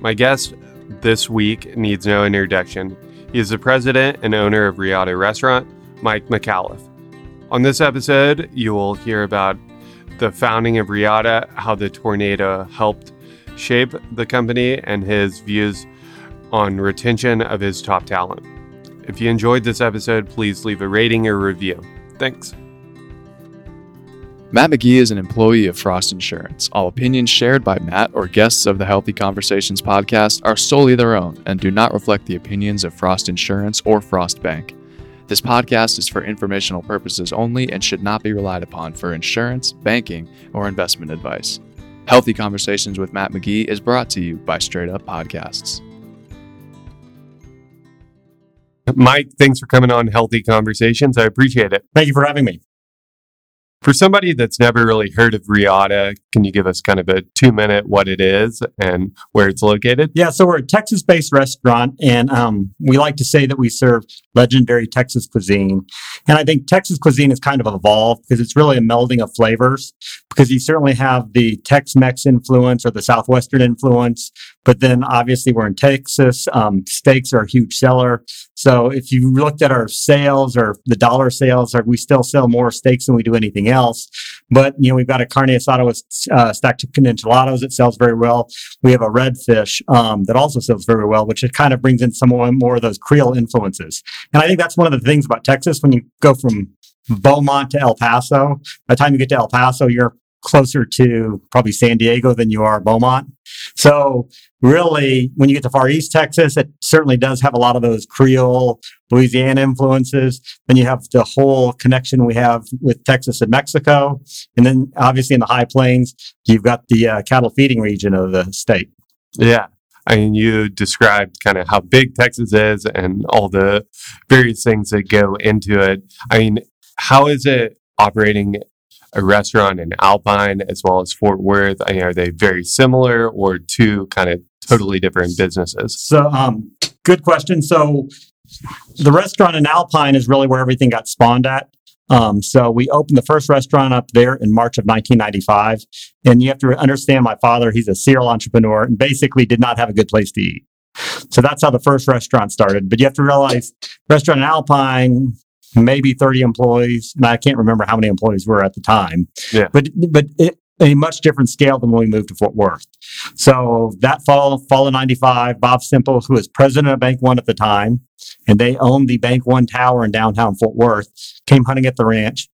[0.00, 0.54] My guest
[1.00, 2.96] this week needs no introduction.
[3.32, 5.68] He is the president and owner of Reata Restaurant,
[6.02, 6.80] Mike Micallef.
[7.50, 9.56] On this episode, you will hear about
[10.18, 13.12] the founding of Reata, how the tornado helped
[13.56, 15.86] shape the company, and his views
[16.52, 18.44] on retention of his top talent.
[19.08, 21.80] If you enjoyed this episode, please leave a rating or review.
[22.18, 22.54] Thanks.
[24.52, 26.70] Matt McGee is an employee of Frost Insurance.
[26.72, 31.16] All opinions shared by Matt or guests of the Healthy Conversations podcast are solely their
[31.16, 34.76] own and do not reflect the opinions of Frost Insurance or Frost Bank.
[35.26, 39.72] This podcast is for informational purposes only and should not be relied upon for insurance,
[39.72, 41.58] banking, or investment advice.
[42.06, 45.80] Healthy Conversations with Matt McGee is brought to you by Straight Up Podcasts.
[48.94, 51.18] Mike, thanks for coming on Healthy Conversations.
[51.18, 51.84] I appreciate it.
[51.96, 52.60] Thank you for having me.
[53.86, 57.22] For somebody that's never really heard of Reata, can you give us kind of a
[57.36, 60.10] two minute what it is and where it's located?
[60.12, 63.68] Yeah, so we're a Texas based restaurant, and um, we like to say that we
[63.68, 64.02] serve
[64.34, 65.86] legendary Texas cuisine.
[66.26, 69.30] And I think Texas cuisine has kind of evolved because it's really a melding of
[69.36, 69.92] flavors,
[70.30, 74.32] because you certainly have the Tex Mex influence or the Southwestern influence,
[74.66, 76.46] but then obviously we're in Texas.
[76.52, 78.24] Um, steaks are a huge seller.
[78.54, 82.72] So if you looked at our sales or the dollar sales, we still sell more
[82.72, 84.08] steaks than we do anything else.
[84.50, 87.96] But you know, we've got a carne asada with uh, stacked chicken enchiladas that sells
[87.96, 88.48] very well.
[88.82, 92.02] We have a redfish um, that also sells very well, which it kind of brings
[92.02, 94.02] in some more of those Creole influences.
[94.32, 96.72] And I think that's one of the things about Texas when you go from
[97.08, 98.60] Beaumont to El Paso.
[98.88, 102.50] By the time you get to El Paso, you're closer to probably San Diego than
[102.50, 103.28] you are Beaumont.
[103.76, 104.28] So
[104.62, 107.82] really, when you get to Far East Texas, it certainly does have a lot of
[107.82, 110.40] those Creole, Louisiana influences.
[110.66, 114.20] Then you have the whole connection we have with Texas and Mexico.
[114.56, 116.14] And then obviously in the high plains,
[116.44, 118.90] you've got the uh, cattle feeding region of the state.
[119.38, 119.66] Yeah.
[120.08, 123.84] I mean, you described kind of how big Texas is and all the
[124.28, 126.02] various things that go into it.
[126.30, 126.58] I mean,
[126.96, 128.56] how is it operating
[129.12, 131.78] a restaurant in Alpine as well as Fort Worth?
[131.86, 136.00] I mean, are they very similar or two kind of totally different businesses?
[136.00, 136.70] So, um,
[137.04, 137.62] good question.
[137.62, 138.08] So,
[138.96, 141.68] the restaurant in Alpine is really where everything got spawned at.
[142.08, 145.84] Um, so we opened the first restaurant up there in March of 1995.
[146.24, 149.78] And you have to understand my father, he's a serial entrepreneur and basically did not
[149.78, 150.64] have a good place to eat.
[151.30, 152.88] So that's how the first restaurant started.
[152.88, 153.72] But you have to realize
[154.08, 155.34] restaurant in Alpine,
[155.84, 157.12] maybe 30 employees.
[157.16, 159.28] And I can't remember how many employees were at the time.
[159.52, 159.68] Yeah.
[159.72, 162.86] But but it, a much different scale than when we moved to Fort Worth.
[163.34, 167.46] So that fall, fall of 95, Bob Semple, who was president of Bank One at
[167.46, 168.00] the time,
[168.46, 171.08] and they owned the Bank One Tower in downtown Fort Worth,
[171.46, 172.48] came hunting at the ranch,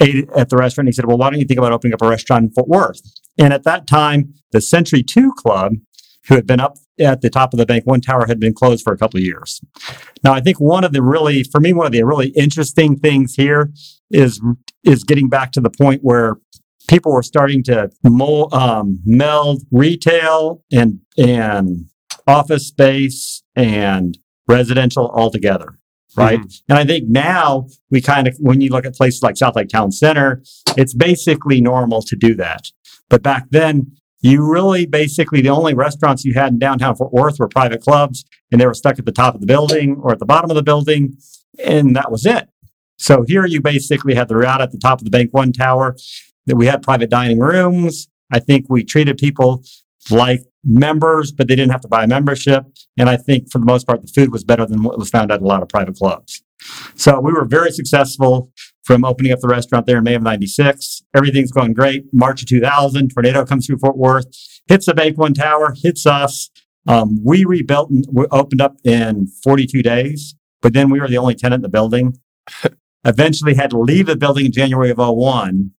[0.00, 0.88] ate at the restaurant.
[0.88, 3.00] He said, Well, why don't you think about opening up a restaurant in Fort Worth?
[3.38, 5.74] And at that time, the Century 2 Club,
[6.28, 8.84] who had been up at the top of the Bank One Tower, had been closed
[8.84, 9.60] for a couple of years.
[10.22, 13.34] Now, I think one of the really, for me, one of the really interesting things
[13.34, 13.72] here
[14.10, 14.40] is
[14.84, 16.36] is getting back to the point where
[16.88, 21.86] people were starting to mold, um, meld retail and and
[22.26, 25.78] office space and residential all together
[26.16, 26.70] right mm-hmm.
[26.70, 29.68] and i think now we kind of when you look at places like south lake
[29.68, 30.42] town center
[30.76, 32.70] it's basically normal to do that
[33.08, 33.90] but back then
[34.20, 38.24] you really basically the only restaurants you had in downtown fort worth were private clubs
[38.50, 40.56] and they were stuck at the top of the building or at the bottom of
[40.56, 41.16] the building
[41.64, 42.48] and that was it
[42.98, 45.96] so here you basically had the route at the top of the bank one tower
[46.46, 48.08] that we had private dining rooms.
[48.32, 49.62] I think we treated people
[50.10, 52.64] like members, but they didn't have to buy a membership.
[52.98, 55.30] And I think for the most part, the food was better than what was found
[55.30, 56.42] at a lot of private clubs.
[56.96, 58.50] So we were very successful
[58.88, 61.02] from opening up the restaurant there in May of 96.
[61.14, 62.06] Everything's going great.
[62.10, 64.24] March of 2000, tornado comes through Fort Worth,
[64.66, 66.48] hits the Bank One Tower, hits us.
[66.86, 71.18] Um, we rebuilt and we opened up in 42 days, but then we were the
[71.18, 72.18] only tenant in the building.
[73.04, 75.72] Eventually had to leave the building in January of 01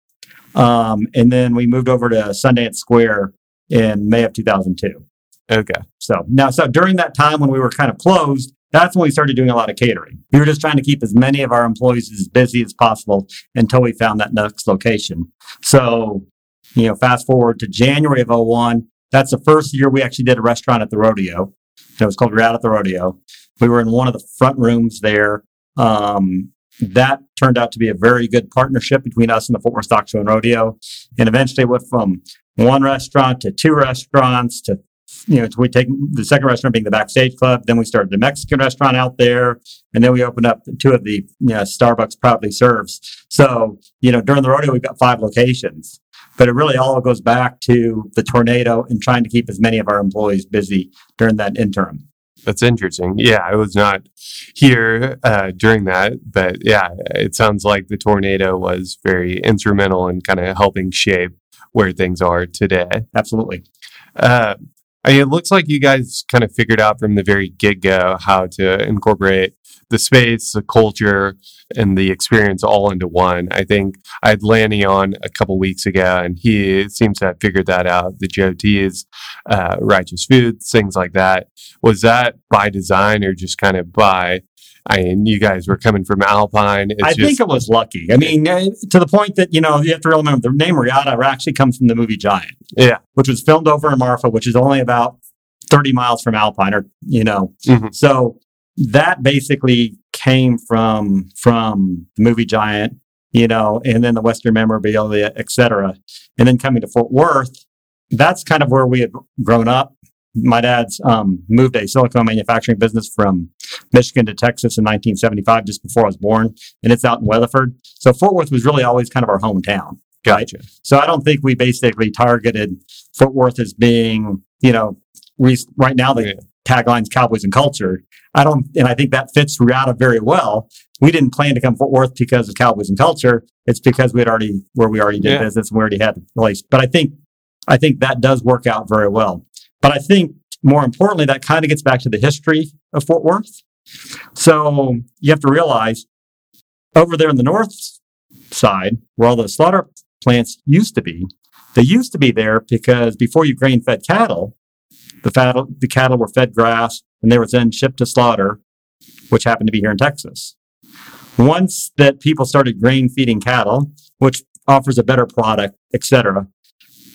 [0.55, 3.33] um, and then we moved over to Sundance Square
[3.69, 5.03] in May of 2002.
[5.51, 5.73] Okay.
[5.97, 9.11] So now, so during that time when we were kind of closed, that's when we
[9.11, 10.23] started doing a lot of catering.
[10.31, 13.27] We were just trying to keep as many of our employees as busy as possible
[13.55, 15.31] until we found that next location.
[15.63, 16.25] So,
[16.75, 20.37] you know, fast forward to January of 01, that's the first year we actually did
[20.37, 21.53] a restaurant at the rodeo.
[21.99, 23.19] It was called Reata at the Rodeo.
[23.59, 25.43] We were in one of the front rooms there.
[25.77, 29.73] Um, that turned out to be a very good partnership between us and the Fort
[29.73, 30.77] Worth Stock Show and Rodeo.
[31.17, 32.21] And eventually went from
[32.55, 34.79] one restaurant to two restaurants to,
[35.29, 37.63] you know, we take the second restaurant being the Backstage Club.
[37.67, 39.61] Then we started the Mexican restaurant out there.
[39.93, 42.99] And then we opened up two of the, you know, Starbucks proudly serves.
[43.29, 46.01] So, you know, during the rodeo, we've got five locations.
[46.35, 49.77] But it really all goes back to the tornado and trying to keep as many
[49.77, 52.07] of our employees busy during that interim.
[52.43, 53.15] That's interesting.
[53.17, 54.07] Yeah, I was not
[54.55, 60.21] here uh, during that, but yeah, it sounds like the tornado was very instrumental in
[60.21, 61.33] kind of helping shape
[61.73, 62.89] where things are today.
[63.15, 63.63] Absolutely.
[64.15, 64.55] Uh,
[65.09, 68.17] Mean, it looks like you guys kind of figured out from the very get go
[68.19, 69.55] how to incorporate
[69.89, 71.35] the space, the culture,
[71.75, 73.47] and the experience all into one.
[73.51, 77.37] I think I had Lanny on a couple weeks ago, and he seems to have
[77.41, 78.19] figured that out.
[78.19, 79.05] The GOTs,
[79.49, 81.47] uh, righteous foods, things like that.
[81.81, 84.41] Was that by design or just kind of by?
[84.89, 86.89] I mean, you guys were coming from Alpine.
[86.91, 88.07] It's I just, think it was lucky.
[88.11, 90.75] I mean, uh, to the point that, you know, you have to remember the name
[90.75, 94.47] Reata actually comes from the movie Giant, yeah, which was filmed over in Marfa, which
[94.47, 95.17] is only about
[95.69, 97.93] 30 miles from Alpine or, you know, Mhm.
[97.93, 98.39] so
[98.77, 102.97] that basically came from, from the movie Giant,
[103.31, 105.95] you know, and then the Western memorabilia, et cetera.
[106.39, 107.51] And then coming to Fort Worth,
[108.09, 109.11] that's kind of where we had
[109.43, 109.95] grown up.
[110.35, 113.49] My dad's um, moved a silicone manufacturing business from
[113.93, 116.53] Michigan to Texas in 1975, just before I was born,
[116.83, 117.75] and it's out in Weatherford.
[117.83, 119.97] So Fort Worth was really always kind of our hometown.
[120.25, 120.57] gotcha.
[120.83, 122.75] So I don't think we basically targeted
[123.17, 124.97] Fort Worth as being, you know,
[125.37, 126.33] we, right now the Yeah.
[126.65, 128.03] tagline's Cowboys and culture.
[128.35, 130.69] I don't, and I think that fits Reata very well.
[131.01, 133.43] We didn't plan to come Fort Worth because of Cowboys and culture.
[133.65, 135.39] It's because we had already, where we already did Yeah.
[135.39, 136.61] business and we already had the place.
[136.61, 137.13] But I think,
[137.67, 139.45] I think that does work out very well.
[139.81, 143.23] But I think more importantly, that kind of gets back to the history of Fort
[143.23, 143.61] Worth.
[144.33, 146.05] So you have to realize
[146.95, 147.73] over there in the north
[148.51, 149.89] side, where all the slaughter
[150.21, 151.25] plants used to be,
[151.75, 154.55] they used to be there because before you grain fed cattle,
[155.23, 158.59] the, the cattle were fed grass and they were then shipped to slaughter,
[159.29, 160.55] which happened to be here in Texas.
[161.37, 166.47] Once that people started grain feeding cattle, which offers a better product, etc.,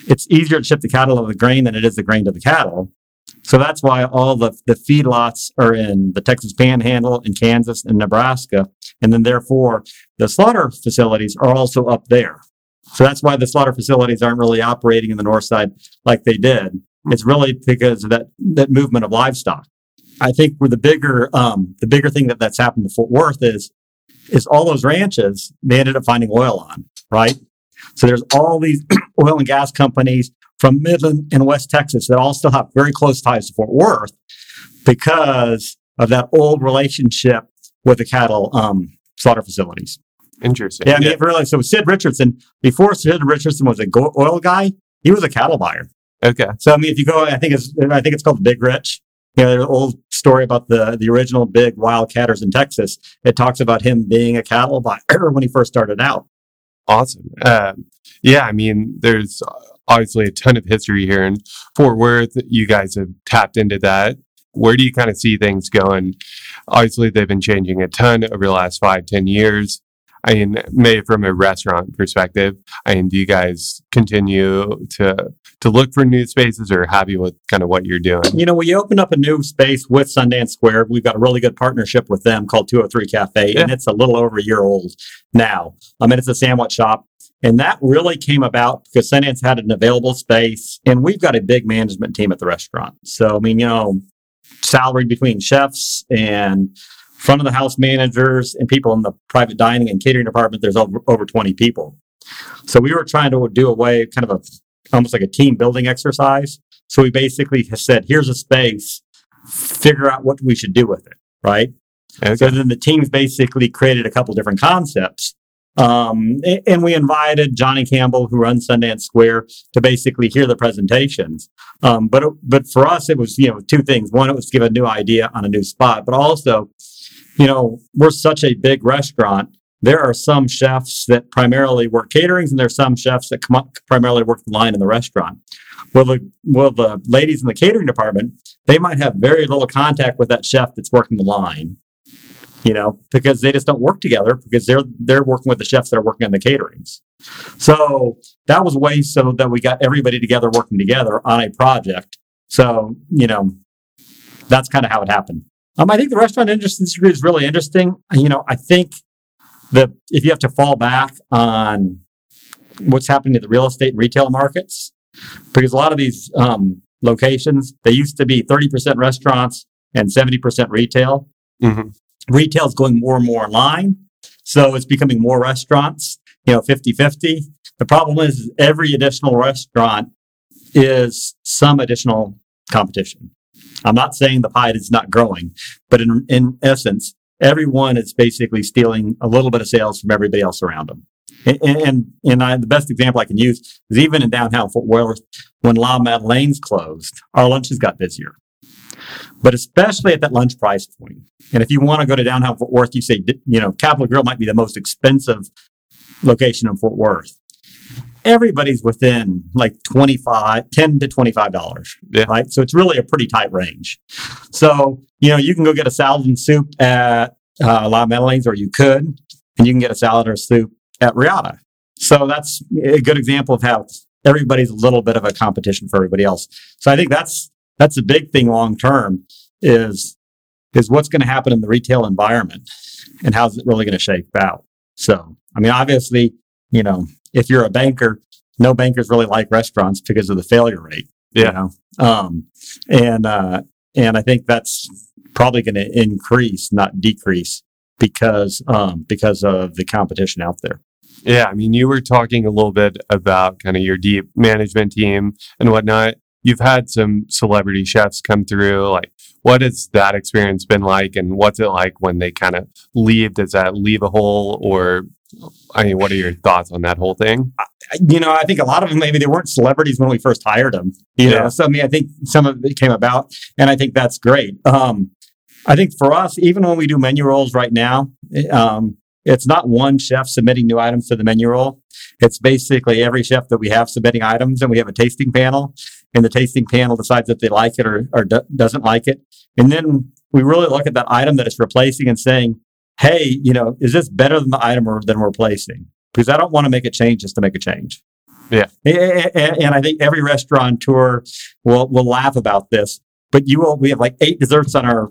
[0.09, 2.33] it's easier to ship the cattle to the grain than it is the grain to
[2.33, 2.93] the cattle.
[3.43, 7.99] So that's why all the, the feedlots are in the Texas Panhandle, in Kansas, and
[7.99, 8.69] Nebraska.
[9.03, 9.85] And then therefore
[10.19, 12.41] the slaughter facilities are also up there.
[12.95, 15.73] So that's why the slaughter facilities aren't really operating in the north side
[16.05, 16.81] like they did.
[17.07, 19.67] It's really because of that, that movement of livestock.
[20.21, 23.43] I think where the bigger, um, the bigger thing that that's happened to Fort Worth
[23.43, 23.73] is,
[24.31, 27.37] is all those ranches they ended up finding oil on, right?
[27.97, 28.85] So there's all these
[29.23, 33.21] oil and gas companies from Midland and West Texas that all still have very close
[33.21, 34.13] ties to Fort Worth
[34.85, 37.45] because of that old relationship
[37.85, 39.99] with the cattle um, slaughter facilities.
[40.43, 40.89] Interesting.
[40.89, 44.41] Yeah, I mean, you realize, so Sid Richardson, before Sid Richardson was a go- oil
[44.41, 44.73] guy,
[45.03, 45.89] he was a cattle buyer.
[46.25, 46.47] Okay.
[46.59, 48.63] So I mean, if you go, I think it's, I think it's called the Big
[48.63, 49.01] Rich.
[49.37, 52.99] You know, there's an old story about the the original big wildcatters in Texas.
[53.25, 56.27] It talks about him being a cattle buyer when he first started out.
[56.87, 57.31] Awesome.
[57.45, 57.87] Um,
[58.23, 59.43] yeah, I mean, there's
[59.89, 61.37] obviously a ton of history here in
[61.77, 62.33] Fort Worth.
[62.47, 64.17] You guys have tapped into that.
[64.53, 66.15] Where do you kind of see things going?
[66.69, 69.83] Obviously, they've been changing a ton over the last five, ten years.
[70.25, 72.57] I mean, maybe from a restaurant perspective,
[72.87, 77.35] I mean, do you guys continue to to look for new spaces, or happy with
[77.49, 78.23] kind of what you're doing?
[78.35, 80.87] You know, we opened up a new space with Sundance Square.
[80.91, 84.17] We've got a really good partnership with them called 203 Cafe, and it's a little
[84.17, 84.93] over a year old
[85.33, 85.75] now.
[86.01, 87.07] I mean, it's a sandwich shop.
[87.43, 91.43] And that really came about because Sundance had an available space, and we've got a
[91.43, 92.95] big management team at the restaurant.
[93.05, 94.01] So, I mean, you know,
[94.63, 96.75] salaried between chefs and
[97.25, 100.77] front of the house managers and people in the private dining and catering department, there's
[100.77, 101.97] over, over 20 people.
[102.67, 104.41] So we were trying to do away kind of a
[104.95, 106.59] almost like a team building exercise.
[106.89, 109.03] So we basically said, here's a space,
[109.49, 111.71] figure out what we should do with it, right?
[112.23, 112.37] Okay.
[112.37, 115.35] So then the teams basically created a couple different concepts.
[115.77, 116.37] Um,
[116.69, 121.49] and we invited Johnny Campbell, who runs Sundance Square, to basically hear the presentations.
[121.83, 124.13] Um, but, it- but for us, it was, you know, two things.
[124.13, 126.71] One, it was to give a new idea on a new spot, but also,
[127.39, 129.57] you know, we're such a big restaurant.
[129.83, 133.43] There are some chefs that primarily work caterings, and there are some chefs that
[133.87, 135.39] primarily work the line in the restaurant.
[135.93, 138.33] Well, the well, the ladies in the catering department,
[138.67, 141.77] they might have very little contact with that chef that's working the line,
[142.63, 145.91] you know, because they just don't work together because they're they're working with the chefs
[145.91, 147.01] that are working on the caterings.
[147.59, 151.51] So that was a way so that we got everybody together working together on a
[151.51, 152.19] project.
[152.49, 153.51] So you know,
[154.49, 155.45] that's kind of how it happened.
[155.79, 157.97] Um, I think the restaurant industry is really interesting.
[158.13, 158.93] You know, I think
[159.73, 162.01] that if you have to fall back on
[162.81, 164.93] what's happening to the real estate and retail markets,
[165.53, 170.71] because a lot of these um, locations they used to be 30% restaurants and 70%
[170.71, 171.29] retail.
[171.63, 171.95] Mhm.
[172.31, 173.97] Retail is going more and more online,
[174.45, 177.47] so it's becoming more restaurants you know, 50 50.
[177.79, 180.09] The problem is every additional restaurant
[180.75, 182.39] is some additional
[182.71, 183.31] competition.
[183.85, 185.55] I'm not saying the pie is not growing,
[185.91, 190.43] but in, in essence, everyone is basically stealing a little bit of sales from everybody
[190.43, 191.07] else around them.
[191.47, 194.87] And, and, and I, the best example I can use is even in downtown Fort
[194.87, 195.21] Worth,
[195.61, 198.37] when La Madeleine's closed, our lunches got busier.
[199.43, 201.19] But especially at that lunch price point.
[201.53, 204.07] And if you want to go to downtown Fort Worth, you say, you know, Capital
[204.07, 205.51] Grille might be the most expensive
[206.23, 207.39] location in Fort Worth
[208.25, 212.25] everybody's within like 25 10 to 25 dollars Yeah.
[212.29, 212.51] right?
[212.51, 213.99] So it's really a pretty tight range.
[214.53, 218.47] So you know you can go get a salad and soup at uh, la madeleine's
[218.47, 219.19] or you could
[219.59, 221.59] and you can get a salad or soup at reata
[221.97, 223.87] so that's a good example of how
[224.25, 226.49] everybody's a little bit of a competition for everybody else.
[226.81, 229.25] So i think that's that's a big thing long term
[229.63, 230.17] is
[230.75, 232.69] is what's going to happen in the retail environment
[233.25, 234.65] and how's it really going to shape out.
[234.97, 236.35] So i mean obviously
[236.71, 238.21] you know if you're a banker,
[238.59, 241.09] no bankers really like restaurants because of the failure rate.
[241.33, 241.47] Yeah.
[241.47, 241.71] You know?
[241.99, 242.47] Um,
[242.89, 243.63] and, uh,
[243.95, 244.89] and I think that's
[245.35, 247.63] probably going to increase, not decrease
[247.99, 250.81] because, um, because of the competition out there.
[251.23, 254.93] Yeah, I mean, you were talking a little bit about kind of your deep management
[254.93, 256.15] team and whatnot.
[256.43, 258.91] You've had some celebrity chefs come through.
[258.91, 259.13] Like,
[259.45, 263.35] what has that experience been like, and what's it like when they kind of leave?
[263.35, 265.03] Does that leave a hole, or
[265.75, 267.53] I mean, what are your thoughts on that whole thing?
[268.01, 270.43] You know, I think a lot of them maybe they weren't celebrities when we first
[270.47, 270.93] hired them.
[271.17, 271.41] You Yeah.
[271.41, 274.17] know, so I mean, I think some of it came about, and I think that's
[274.17, 274.57] great.
[274.65, 275.11] Um,
[275.67, 278.11] I think for us, even when we do menu rolls right now,
[278.51, 278.97] um,
[279.27, 281.81] it's not one chef submitting new items to the menu roll.
[282.21, 285.75] It's basically every chef that we have submitting items, and we have a tasting panel,
[286.15, 289.21] and the tasting panel decides if they like it or, or do- doesn't like it.
[289.57, 292.61] And then we really look at that item that it's replacing and saying,
[293.01, 295.87] hey, you know, is this better than the item or than we're replacing?
[296.13, 298.03] Because I don't want to make a change just to make a change.
[298.51, 298.67] Yeah.
[298.87, 301.25] A- a- a- And I think every restaurateur
[301.65, 303.01] will, will laugh about this,
[303.33, 305.11] but you will, we have like eight desserts on our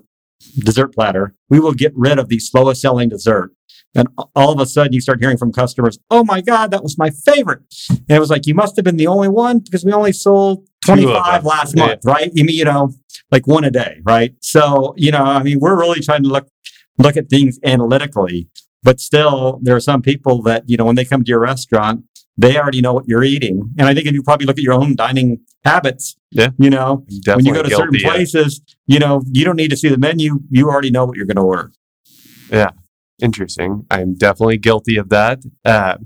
[0.58, 1.34] dessert platter.
[1.50, 3.50] We will get rid of the slowest selling dessert.
[3.94, 6.98] And all of a sudden you start hearing from customers, Oh my God, that was
[6.98, 7.60] my favorite.
[7.90, 10.66] And it was like, you must have been the only one because we only sold
[10.86, 11.48] 25 them.
[11.48, 11.86] last Yeah.
[11.86, 12.30] month, right?
[12.34, 12.90] You mean, you know,
[13.30, 14.34] like one a day, right?
[14.40, 16.48] So, you know, I mean, we're really trying to look,
[16.98, 18.48] look at things analytically,
[18.82, 22.04] but still there are some people that, you know, when they come to your restaurant,
[22.36, 23.70] they already know what you're eating.
[23.78, 26.48] And I think if you probably look at your own dining habits, Yeah.
[26.58, 29.54] you know, Definitely when you go to certain guilty of- places, you know, you don't
[29.56, 30.40] need to see the menu.
[30.50, 31.70] You already know what you're going to order.
[33.22, 33.86] Interesting.
[33.90, 35.42] I'm definitely guilty of that.
[35.64, 35.98] Uh,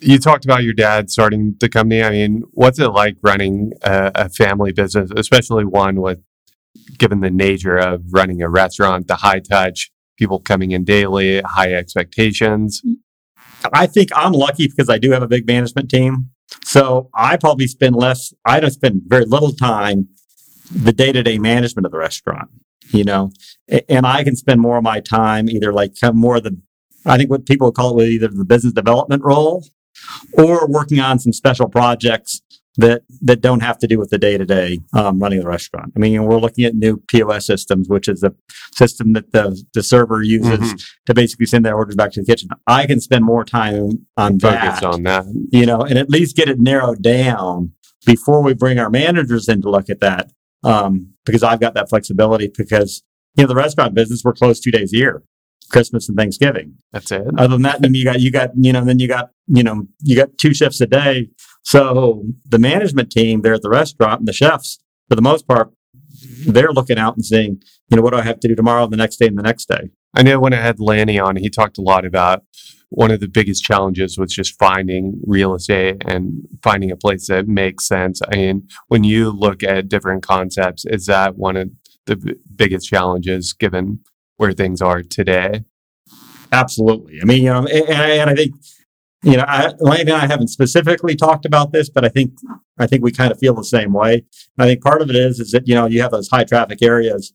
[0.00, 2.02] you talked about your dad starting the company.
[2.02, 6.20] I mean, what's it like running a, a family business, especially one with,
[6.96, 11.72] given the nature of running a restaurant, the high touch, people coming in daily, high
[11.72, 12.80] expectations?
[13.72, 16.30] I think I'm lucky because I do have a big management team.
[16.64, 20.08] So I probably spend less, I don't spend very little time
[20.70, 22.48] the day to day management of the restaurant,
[22.92, 23.30] you know,
[23.88, 26.56] and I can spend more of my time either like more of the,
[27.06, 29.66] I think what people call it with either the business development role
[30.34, 32.40] or working on some special projects
[32.76, 35.92] that that don't have to do with the day to day running the restaurant.
[35.94, 38.32] I mean, you know, we're looking at new POS systems, which is the
[38.74, 40.84] system that the the server uses Mhm.
[41.06, 42.48] to basically send their orders back to the kitchen.
[42.68, 45.24] I can spend more time on Focus that, on that.
[45.50, 47.72] you know, and at least get it narrowed down
[48.06, 50.30] before we bring our managers in to look at that.
[50.62, 53.02] Um, because I've got that flexibility because,
[53.36, 55.22] you know, the restaurant business, we're closed two days a year,
[55.70, 56.74] Christmas and Thanksgiving.
[56.92, 57.26] That's it.
[57.38, 59.86] Other than that, then you got, you got, you know, then you got, you know,
[60.00, 61.30] you got two shifts a day.
[61.62, 65.70] So the management team there at the restaurant and the chefs, for the most part,
[66.46, 68.96] they're looking out and saying, you know, what do I have to do tomorrow, the
[68.96, 69.90] next day, and the next day?
[70.14, 72.44] I know when I had Lanny on, he talked a lot about
[72.90, 77.46] one of the biggest challenges was just finding real estate and finding a place that
[77.48, 78.20] makes sense.
[78.30, 81.70] I mean, when you look at different concepts, is that one of
[82.06, 84.00] the b- biggest challenges given
[84.36, 85.64] where things are today?
[86.50, 87.20] Absolutely.
[87.22, 88.54] I mean, you know, and, and I think,
[89.22, 92.32] you know, I, Lane and I haven't specifically talked about this, but I think,
[92.78, 94.24] I think we kind of feel the same way.
[94.58, 96.82] I think part of it is, is that, you know, you have those high traffic
[96.82, 97.32] areas,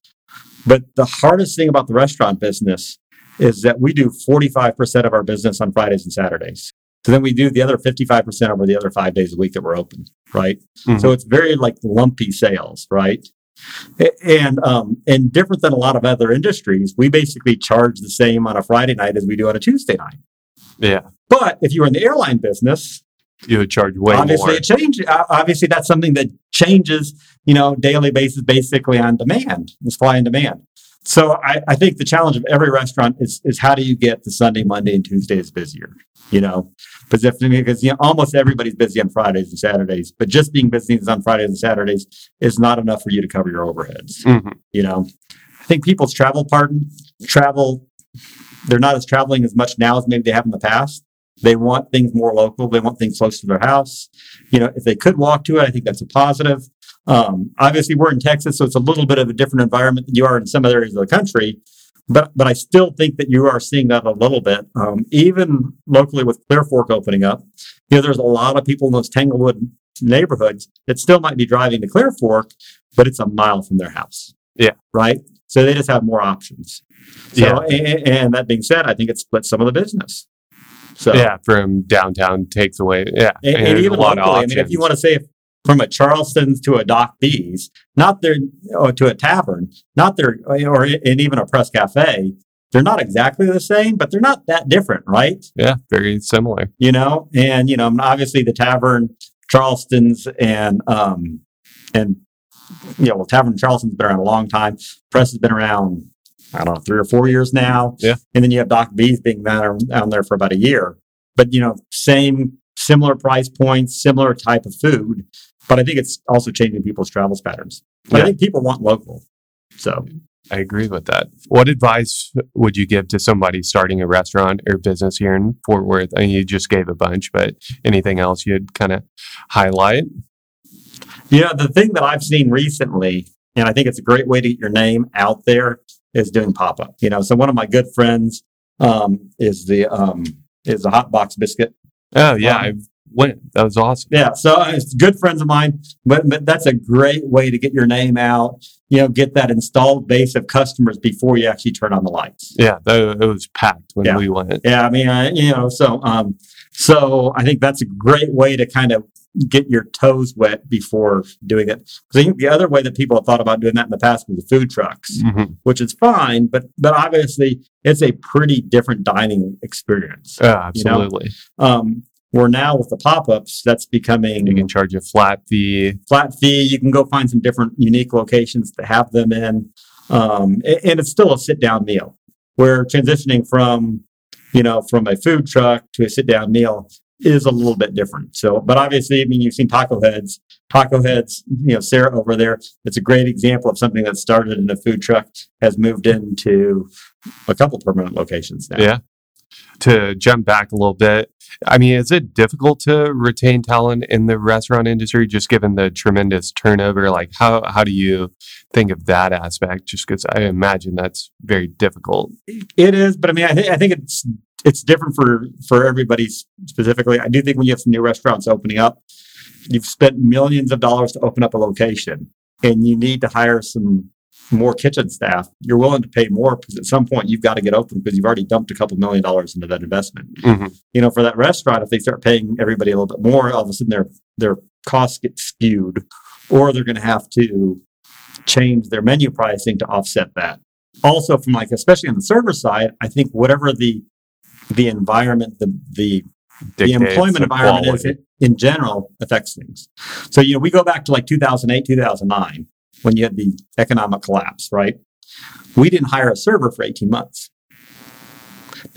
[0.68, 3.00] but the hardest thing about the restaurant business
[3.40, 6.74] is that we do 45% of our business on Fridays and Saturdays.
[7.06, 9.62] So then we do the other 55% over the other five days a week that
[9.62, 10.58] we're open, right?
[10.88, 11.00] Mhm.
[11.00, 13.26] So it's very like lumpy sales, right?
[14.24, 18.48] And um, and different than a lot of other industries, we basically charge the same
[18.48, 20.16] on a Friday night as we do on a Tuesday night.
[20.78, 23.02] Yeah, But if you're in the airline business,
[23.48, 24.56] you would charge way obviously more.
[24.58, 25.06] it changes.
[25.08, 27.14] Uh, obviously, that's something that changes,
[27.46, 29.72] you know, daily basis, basically on demand.
[29.86, 30.64] It's fly on demand.
[31.06, 34.24] So I, I think the challenge of every restaurant is is how do you get
[34.24, 35.94] the Sunday, Monday, and Tuesdays busier?
[36.32, 36.72] You know,
[37.04, 40.70] because if because you know almost everybody's busy on Fridays and Saturdays, but just being
[40.70, 42.08] busy on Fridays and Saturdays
[42.42, 44.24] is not enough for you to cover your overheads.
[44.26, 44.54] Mhm.
[44.74, 45.08] You know,
[45.62, 46.90] I think people's travel pardon
[47.28, 47.88] travel
[48.68, 51.04] they're not as traveling as much now as maybe they have in the past.
[51.44, 52.70] They want things more local.
[52.70, 54.10] They want things close to their house.
[54.52, 56.62] You know, if they could walk to it, I think that's a positive.
[57.08, 60.16] Um, obviously, we're in Texas, so it's a little bit of a different environment than
[60.16, 61.60] you are in some other areas of the country.
[62.08, 65.74] But but I still think that you are seeing that a little bit, um, even
[65.88, 67.42] locally with Clear Fork opening up.
[67.90, 69.72] You know, there's a lot of people in those Tanglewood
[70.02, 72.52] neighborhoods that still might be driving to Clear Fork,
[72.96, 74.34] but it's a mile from their house.
[74.56, 74.72] Yeah.
[74.94, 75.20] Right.
[75.48, 76.84] So they just have more options.
[77.34, 80.28] So, and, and that being said, I think it splits some of the business.
[80.96, 83.06] So Yeah, from downtown takes away.
[83.14, 85.24] Yeah, and, and there's even locally, I mean, if you want to say if
[85.66, 88.36] from a Charleston's to a Doc B's, not their
[88.78, 92.34] or to a tavern, not their or and even a press cafe,
[92.72, 95.46] they're not exactly the same, but they're not that different, right?
[95.56, 96.72] yeah, very similar.
[96.78, 99.10] You know, and you know, obviously the tavern,
[99.50, 101.42] Charleston's, and um,
[101.94, 102.18] and
[102.98, 104.78] you know, well, tavern Charleston's been around a long time.
[105.10, 106.06] Press has been around,
[106.54, 107.96] I don't know, three or four years now.
[108.00, 108.16] Yeah.
[108.34, 110.98] and then you have Doc B's being down, down there for about a year,
[111.36, 115.26] but you know, same similar price points, similar type of food.
[115.68, 117.84] But I think it's also changing people's travels patterns.
[118.10, 118.20] Yeah.
[118.20, 119.24] I think people want local.
[119.78, 120.06] So
[120.52, 121.28] I agree with that.
[121.48, 125.86] What advice would you give to somebody starting a restaurant or business here in Fort
[125.86, 126.12] Worth?
[126.16, 129.04] I mean, you just gave a bunch, but anything else you'd kind of
[129.50, 130.04] highlight?
[131.30, 134.50] Yeah, the thing that I've seen recently, and I think it's a great way to
[134.50, 135.80] get your name out there,
[136.14, 136.96] is doing pop up.
[137.00, 138.44] You know, so one of my good friends
[138.80, 140.24] um, is the um,
[140.64, 141.74] is the hot box biscuit.
[142.16, 142.74] Oh yeah, Um, I
[143.16, 143.54] went.
[143.54, 144.10] That was awesome.
[144.12, 147.74] Yeah, so it's good friends of mine, but, but that's a great way to get
[147.74, 148.64] your name out.
[148.90, 152.54] You know, get that installed base of customers before you actually turn on the lights.
[152.60, 154.18] Yeah, that, it was packed when Yeah.
[154.18, 154.62] we went.
[154.64, 156.38] Yeah, I mean, I, you know, so um,
[156.72, 159.06] so I think that's a great way to kind of
[159.50, 161.90] get your toes wet before doing it.
[162.14, 164.28] I think the other way that people have thought about doing that in the past
[164.30, 165.58] was the food trucks, Mhm.
[165.64, 170.38] which is fine, but but obviously it's a pretty different dining experience.
[170.42, 170.92] Yeah, You know?
[171.02, 171.30] absolutely.
[171.60, 172.04] Um,
[172.36, 175.94] where now with the pop ups, that's becoming You can charge a flat fee.
[176.10, 176.64] flat fee.
[176.64, 179.70] You can go find some different unique locations to have them in.
[180.10, 182.18] Um, and it's still a sit down meal.
[182.58, 184.02] We're transitioning from,
[184.54, 186.90] you know, from a food truck to a sit down meal
[187.22, 188.36] is a little bit different.
[188.36, 190.42] So, but obviously, I mean, you've seen Taco Heads.
[190.70, 194.58] Taco Heads, you know, Sarah over there, it's a great example of something that started
[194.58, 195.28] in a food truck,
[195.62, 196.90] has moved into
[197.48, 198.78] a couple permanent locations now.
[198.78, 198.98] Yeah.
[199.80, 201.32] To jump back a little bit,
[201.66, 205.90] I mean, is it difficult to retain talent in the restaurant industry, just given the
[205.90, 207.10] tremendous turnover?
[207.10, 208.32] Like, how how do you
[208.74, 209.86] think of that aspect?
[209.86, 212.32] Just because I imagine that's very difficult.
[212.48, 214.26] It is, but I mean, I, th- I think it's
[214.64, 216.28] it's different for for everybody
[216.66, 217.20] specifically.
[217.20, 219.02] I do think when you have some new restaurants opening up,
[219.70, 222.32] you've spent millions of dollars to open up a location,
[222.64, 224.10] and you need to hire some
[224.52, 225.50] more kitchen staff.
[225.62, 228.16] You're willing to pay more because at some point you've got to get open because
[228.16, 230.36] you've already dumped a couple million dollars into that investment.
[230.42, 230.76] Mhm.
[230.94, 233.64] You know, for that restaurant, if they start paying everybody a little bit more, all
[233.64, 236.06] of a sudden their their costs get skewed,
[236.50, 237.82] or they're going to have to
[238.46, 240.60] change their menu pricing to offset that
[241.04, 244.04] also from like especially on the server side i think whatever the
[244.70, 246.24] the environment the the,
[246.78, 248.06] the employment environment is
[248.40, 249.90] in general affects things
[250.30, 252.68] so you know we go back to like 2008 2009
[253.06, 254.96] when you had the economic collapse right
[255.76, 257.50] we didn't hire a server for 18 months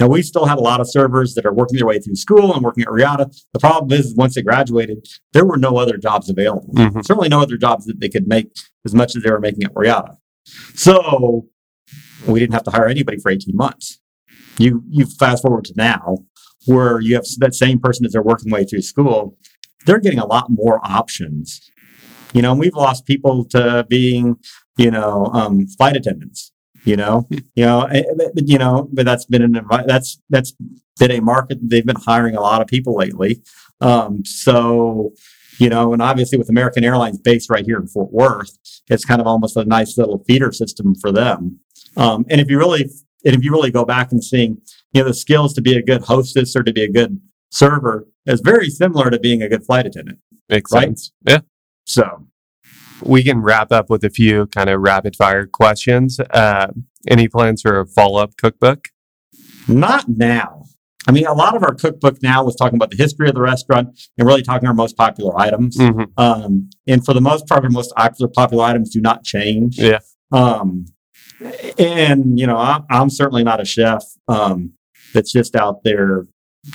[0.01, 2.53] now we still had a lot of servers that are working their way through school
[2.55, 6.29] and working at reata the problem is once they graduated there were no other jobs
[6.29, 7.05] available Mhm.
[7.05, 8.49] certainly no other jobs that they could make
[8.85, 10.17] as much as they were making at reata
[10.75, 11.47] so
[12.27, 14.01] we didn't have to hire anybody for 18 months.
[14.59, 16.19] You you fast forward to now
[16.67, 19.37] where you have that same person as they're working way through school,
[19.87, 21.61] they're getting a lot more options.
[22.33, 24.37] You know, and we've lost people to being,
[24.77, 26.53] you know, um, flight attendants.
[26.85, 30.55] You know, you know, eh, eh, but, you know, but that's been an that's that's
[30.99, 31.59] been a market.
[31.61, 33.43] They've been hiring a lot of people lately.
[33.81, 35.13] Um, so,
[35.59, 38.57] you know, and obviously with American Airlines based right here in Fort Worth,
[38.89, 41.59] it's kind of almost a nice little feeder system for them.
[41.97, 42.83] Um, and if you really,
[43.25, 44.59] and if you really go back and seeing,
[44.93, 48.07] you know, the skills to be a good hostess or to be a good server
[48.25, 50.21] is very similar to being a good flight attendant.
[50.49, 50.87] Makes Right.
[50.87, 51.13] sense.
[51.27, 51.41] Yeah.
[51.89, 52.27] So,
[53.03, 56.19] We can wrap up with a few kind of rapid fire questions.
[56.21, 56.69] Uh,
[57.09, 58.89] any plans for a follow up cookbook?
[59.69, 60.65] not now.
[61.07, 63.41] I mean, a lot of our cookbook now was talking about the history of the
[63.41, 65.77] restaurant and really talking our most popular items.
[65.77, 66.07] Mhm.
[66.19, 69.79] Um, and for the most part, our most popular popular items do not change.
[69.79, 69.99] Yeah.
[70.33, 70.87] Um,
[71.79, 74.73] And you know, I'm, I'm certainly not a chef um,
[75.15, 76.27] that's just out there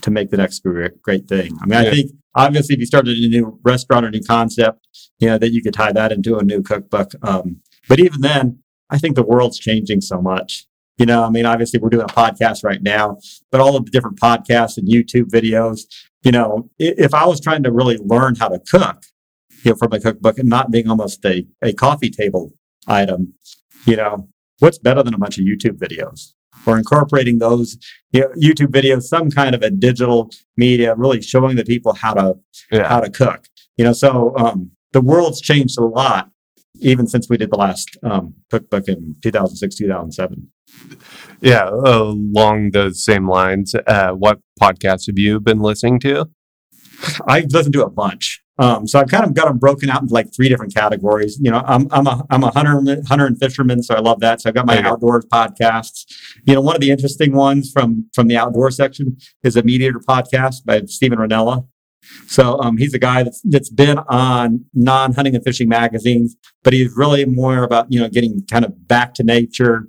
[0.01, 1.57] to make the next great, great thing.
[1.61, 4.87] I mean, I think obviously if you started a new restaurant or new concept,
[5.19, 7.11] you know, that you could tie that into a new cookbook.
[7.21, 10.65] Um, but even then, I think the world's changing so much.
[10.97, 13.17] You know, I mean, obviously we're doing a podcast right now,
[13.51, 15.81] but all of the different podcasts and YouTube videos,
[16.23, 19.03] you know, if I was trying to really learn how to cook,
[19.63, 22.53] you know, from a cookbook and not being almost a, a coffee table
[22.87, 23.33] item,
[23.85, 24.29] you know,
[24.59, 26.33] what's better than a bunch of YouTube videos
[26.65, 27.77] or incorporating those
[28.11, 32.13] you know, YouTube videos, some kind of a digital media, really showing the people how
[32.13, 32.35] to
[32.71, 32.87] Yeah.
[32.87, 33.45] how to cook.
[33.77, 36.29] You know, so um, the world's changed a lot
[36.79, 40.49] even since we did the last um, cookbook in 2006, 2007.
[41.41, 41.69] Yeah.
[41.69, 46.29] Along those same lines, uh, what podcasts have you been listening to?
[47.27, 48.42] I listen to a bunch.
[48.59, 51.39] Um, so I've kind of got them broken out into like three different categories.
[51.41, 54.41] You know, I'm I'm a I'm a hunter hunter and fisherman, so I love that.
[54.41, 54.89] So I've got my go.
[54.89, 56.05] outdoors podcasts.
[56.45, 60.03] You know, one of the interesting ones from from the outdoor section is a MeatEater
[60.07, 61.67] podcast by Steven Rinella.
[62.27, 66.73] So um, he's a guy that's that's been on non hunting and fishing magazines, but
[66.73, 69.87] he's really more about you know getting kind of back to nature,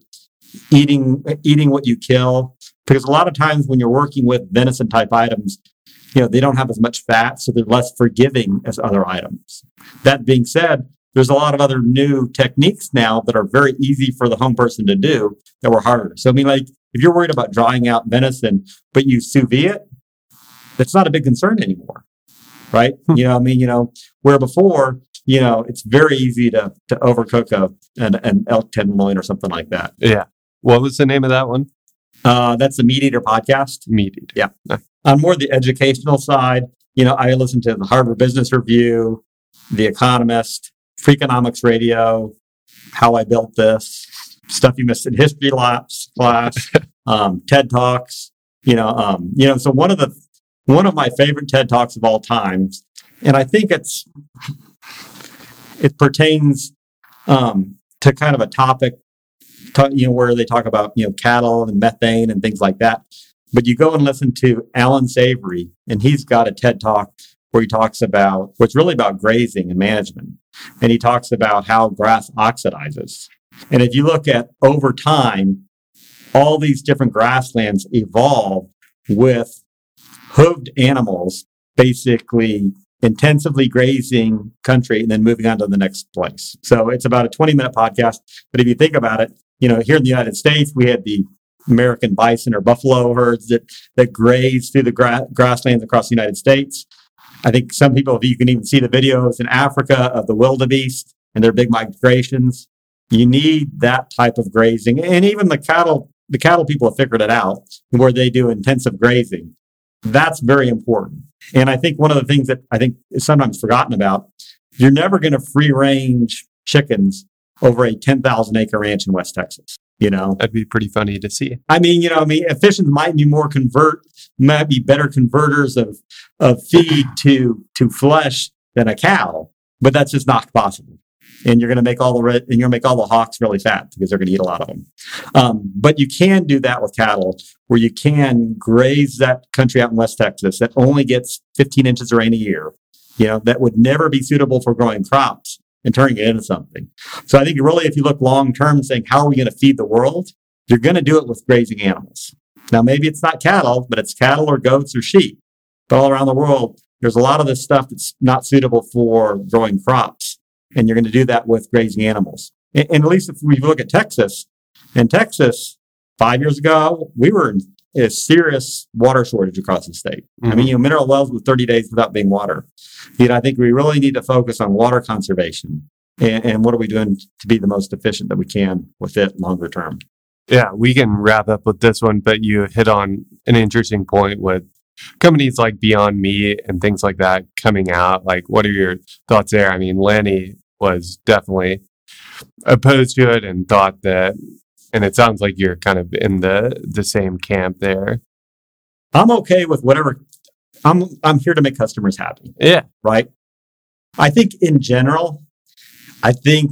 [0.70, 2.56] eating eating what you kill.
[2.86, 5.58] Because a lot of times when you're working with venison type items,
[6.14, 9.64] you know, they don't have as much fat, so they're less forgiving as other items.
[10.02, 14.10] That being said, there's a lot of other new techniques now that are very easy
[14.10, 16.14] for the home person to do that were harder.
[16.16, 19.64] So, I mean, like, if you're worried about drying out venison, but you sous vide
[19.64, 19.88] it,
[20.76, 22.04] that's not a big concern anymore,
[22.72, 22.94] right?
[23.06, 23.16] Hmm.
[23.16, 26.96] You know, I mean, you know, where before, you know, it's very easy to to
[26.96, 27.72] overcook a
[28.02, 29.94] an, an elk tenderloin or something like that.
[29.98, 30.24] Yeah.
[30.60, 31.66] What was the name of that one?
[32.24, 33.86] Uh, that's the Meat Eater podcast.
[33.86, 34.80] Meat Eater.
[35.04, 36.64] On more the educational side,
[36.94, 39.24] you know, I listen to the Harvard Business Review,
[39.70, 42.32] The Economist, Freakonomics Radio,
[42.92, 44.06] How I Built This,
[44.48, 46.70] stuff you missed in history labs class,
[47.06, 48.30] um, TED Talks.
[48.62, 49.58] You know, um, you know.
[49.58, 50.14] So one of the
[50.64, 52.82] one of my favorite TED Talks of all times,
[53.20, 54.06] and I think it's
[55.82, 56.72] it pertains
[57.26, 58.94] um, to kind of a topic,
[59.90, 63.02] you know, where they talk about you know cattle and methane and things like that.
[63.54, 67.12] But you go and listen to Allan Savory, and he's got a TED talk
[67.52, 70.30] where he talks about what's really about grazing and management.
[70.82, 73.28] And he talks about how grass oxidizes.
[73.70, 75.66] And if you look at over time,
[76.34, 78.68] all these different grasslands evolve
[79.08, 79.62] with
[80.32, 86.56] hooved animals basically intensively grazing country and then moving on to the next place.
[86.62, 88.18] So it's about a 20 minute podcast.
[88.50, 91.04] But if you think about it, you know, here in the United States, we had
[91.04, 91.24] the
[91.68, 96.36] American bison or buffalo herds that, that graze through the gra- grasslands across the United
[96.36, 96.86] States.
[97.44, 101.14] I think some people, you can even see the videos in Africa of the wildebeest
[101.34, 102.68] and their big migrations.
[103.10, 105.04] You need that type of grazing.
[105.04, 108.98] And even the cattle, the cattle people have figured it out where they do intensive
[108.98, 109.56] grazing.
[110.02, 111.22] That's very important.
[111.54, 114.28] And I think one of the things that I think is sometimes forgotten about,
[114.72, 117.26] you're never going to free range chickens
[117.62, 119.76] over a 10,000 acre ranch in West Texas.
[119.98, 121.58] You know, That'd be pretty funny to see.
[121.68, 124.00] I mean, you know, I mean, efficient might be more convert,
[124.38, 125.98] might be better converters of,
[126.40, 130.98] of feed to, to flesh than a cow, but that's just not possible.
[131.46, 133.06] And you're going to make all the red, and you're going to make all the
[133.06, 134.86] hawks really fat because they're going to eat a lot of them.
[135.34, 139.90] Um, but you can do that with cattle where you can graze that country out
[139.90, 142.72] in West Texas that only gets 15 inches of rain a year,
[143.16, 146.88] you know, that would never be suitable for growing crops and turning it into something.
[147.26, 149.56] So I think really, if you look long term saying, how are we going to
[149.56, 150.30] feed the world?
[150.66, 152.34] You're going to do it with grazing animals.
[152.72, 155.38] Now, maybe it's not cattle, but it's cattle or goats or sheep.
[155.88, 159.36] But all around the world, there's a lot of this stuff that's not suitable for
[159.36, 160.38] growing crops.
[160.74, 162.52] And you're going to do that with grazing animals.
[162.72, 164.46] And, and at least if we look at Texas,
[164.94, 165.78] in Texas,
[166.18, 167.60] five years ago, we were in
[167.96, 170.24] a serious water shortage across the state.
[170.42, 170.58] I mm-hmm.
[170.58, 172.66] mean, you know, mineral wells with 30 days without being water.
[173.18, 175.88] You know, I think we really need to focus on water conservation
[176.20, 179.16] and, and what are we doing to be the most efficient that we can with
[179.16, 179.98] it longer term.
[180.48, 184.40] Yeah, we can wrap up with this one, but you hit on an interesting point
[184.40, 184.64] with
[185.18, 188.24] companies like Beyond Meat and things like that coming out.
[188.24, 189.70] Like, what are your thoughts there?
[189.70, 191.80] I mean, Lanny was definitely
[192.66, 194.34] opposed to it and thought that,
[194.94, 198.20] and it sounds like you're kind of in the the same camp there.
[199.12, 200.20] I'm okay with whatever.
[200.84, 203.28] I'm I'm here to make customers happy, Yeah, right?
[204.18, 205.42] I think in general,
[206.22, 206.70] I think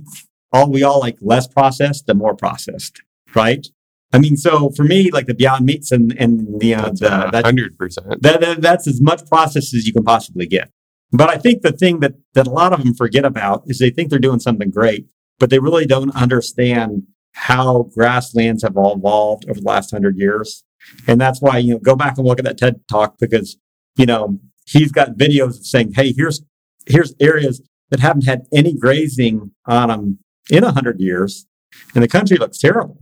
[0.52, 3.02] all we all like less processed than more processed,
[3.35, 3.66] right?
[4.14, 7.42] I mean, so for me, like the Beyond Meats and and the uh, that's the,
[7.44, 8.22] hundred percent.
[8.22, 10.70] that, that- that's as much process as you can possibly get.
[11.14, 13.90] But I think the thing that that a lot of them forget about is they
[13.90, 15.06] think they're doing something great,
[15.38, 20.64] but they really don't understand how grasslands have evolved over the last hundred years.
[21.07, 23.57] And that's why, you know, go back and look at that TED talk because,
[23.97, 26.42] you know, he's got videos of saying, Hey, here's,
[26.87, 30.18] here's areas that haven't had any grazing on them
[30.51, 31.47] in a hundred years.
[31.95, 32.99] And the country looks terrible.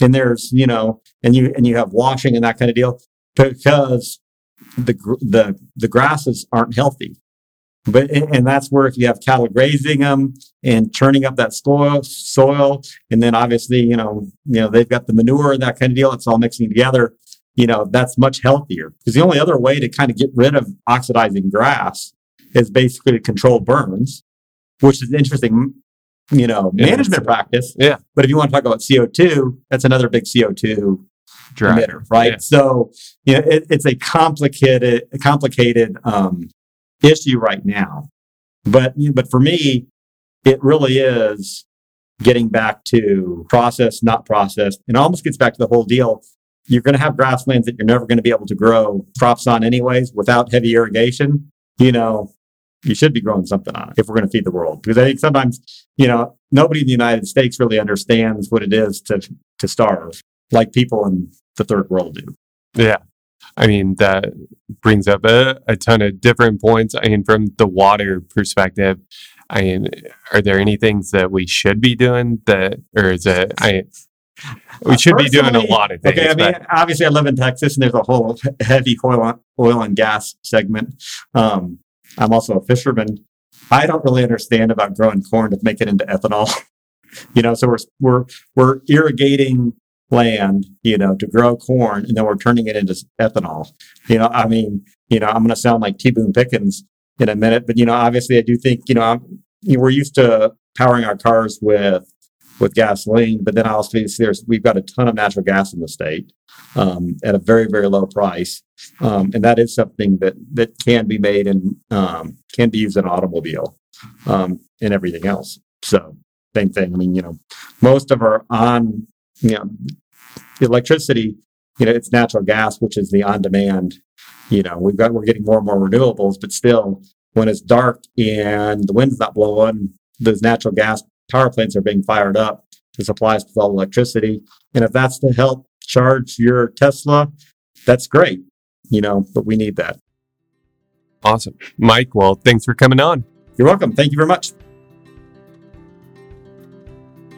[0.00, 3.00] And there's, you know, and you, and you have washing and that kind of deal
[3.34, 4.20] because
[4.76, 7.16] the, the, the grasses aren't healthy.
[7.86, 12.02] But and that's where if you have cattle grazing them and churning up that soil,
[12.02, 15.92] soil, and then obviously you know you know they've got the manure and that kind
[15.92, 16.12] of deal.
[16.12, 17.14] It's all mixing together.
[17.54, 20.54] You know that's much healthier because the only other way to kind of get rid
[20.56, 22.12] of oxidizing grass
[22.54, 24.24] is basically to control burns,
[24.80, 25.74] which is interesting.
[26.32, 27.76] You know, Yeah, management practice.
[27.78, 27.98] Yeah.
[28.16, 31.06] But if you want to talk about CO two, that's another big CO two
[31.54, 31.84] Drive.
[31.84, 32.32] emitter, right?
[32.32, 32.38] Yeah.
[32.38, 32.90] So,
[33.24, 36.48] you know, it, it's a complicated, complicated um,
[37.02, 38.08] issue right now.
[38.64, 39.86] But, but for me,
[40.44, 41.66] it really is
[42.22, 44.76] getting back to process, not process.
[44.88, 46.22] and almost gets back to the whole deal.
[46.66, 49.46] You're going to have grasslands that you're never going to be able to grow crops
[49.46, 51.52] on, anyways, without heavy irrigation.
[51.78, 52.32] You know,
[52.84, 54.82] you should be growing something on it if we're going to feed the world.
[54.82, 58.72] Because I think sometimes, you know, nobody in the United States really understands what it
[58.72, 59.20] is to
[59.58, 62.34] to starve, like people in the third world do.
[62.74, 62.98] Yeah.
[63.56, 64.26] I mean, that
[64.82, 66.94] brings up a, a ton of different points.
[66.94, 68.98] I mean, from the water perspective,
[69.48, 69.88] I mean,
[70.32, 73.84] are there any things that we should be doing that, or is it, I,
[74.84, 76.18] we should be doing a lot of things.
[76.18, 79.40] Okay, I mean, but- obviously, I live in Texas, and there's a whole heavy oil,
[79.58, 81.02] oil and gas segment.
[81.34, 81.78] Um,
[82.18, 83.24] I'm also a fisherman.
[83.70, 86.52] I don't really understand about growing corn to make it into ethanol.
[87.34, 89.74] you know, so we're we're we're irrigating
[90.10, 93.68] land, you know, to grow corn, and then we're turning it into ethanol.
[94.08, 96.10] You know, I mean, you know, I'm going to sound like T.
[96.10, 96.84] Boone Pickens
[97.18, 99.82] in a minute, but you know, obviously, I do think you know, I'm, you know,
[99.82, 102.10] we're used to powering our cars with
[102.58, 105.88] with gasoline, but then also there's we've got a ton of natural gas in the
[105.88, 106.32] state
[106.74, 108.62] um, at a very very low price,
[109.00, 112.96] um, and that is something that that can be made and um, can be used
[112.96, 113.76] in an automobile
[114.26, 115.58] um, and everything else.
[115.82, 116.16] So
[116.54, 116.94] same thing.
[116.94, 117.38] I mean, you know,
[117.82, 119.06] most of our on
[119.40, 119.70] you know
[120.60, 121.36] electricity,
[121.78, 123.96] you know, it's natural gas, which is the on demand.
[124.48, 128.04] You know, we've got we're getting more and more renewables, but still, when it's dark
[128.16, 133.04] and the wind's not blowing, those natural gas power plants are being fired up to
[133.04, 134.40] supply us with all electricity.
[134.74, 137.30] And if that's to help charge your Tesla,
[137.84, 138.40] that's great,
[138.88, 139.98] you know, but we need that.
[141.24, 141.54] awesome.
[141.76, 143.24] Mike, well, thanks for coming on.
[143.58, 143.92] You're welcome.
[143.92, 144.52] Thank you very much.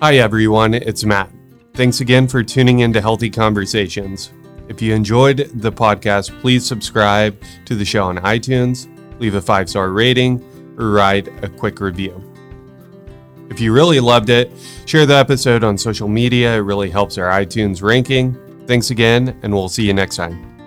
[0.00, 0.74] Hi, everyone.
[0.74, 1.30] It's Matt.
[1.78, 4.32] Thanks again for tuning in to Healthy Conversations.
[4.66, 8.88] If you enjoyed the podcast, please subscribe to the show on iTunes,
[9.20, 10.42] leave a five star rating,
[10.76, 12.20] or write a quick review.
[13.48, 14.50] If you really loved it,
[14.86, 16.56] share the episode on social media.
[16.56, 18.36] It really helps our iTunes ranking.
[18.66, 20.57] Thanks again, and we'll see you next time.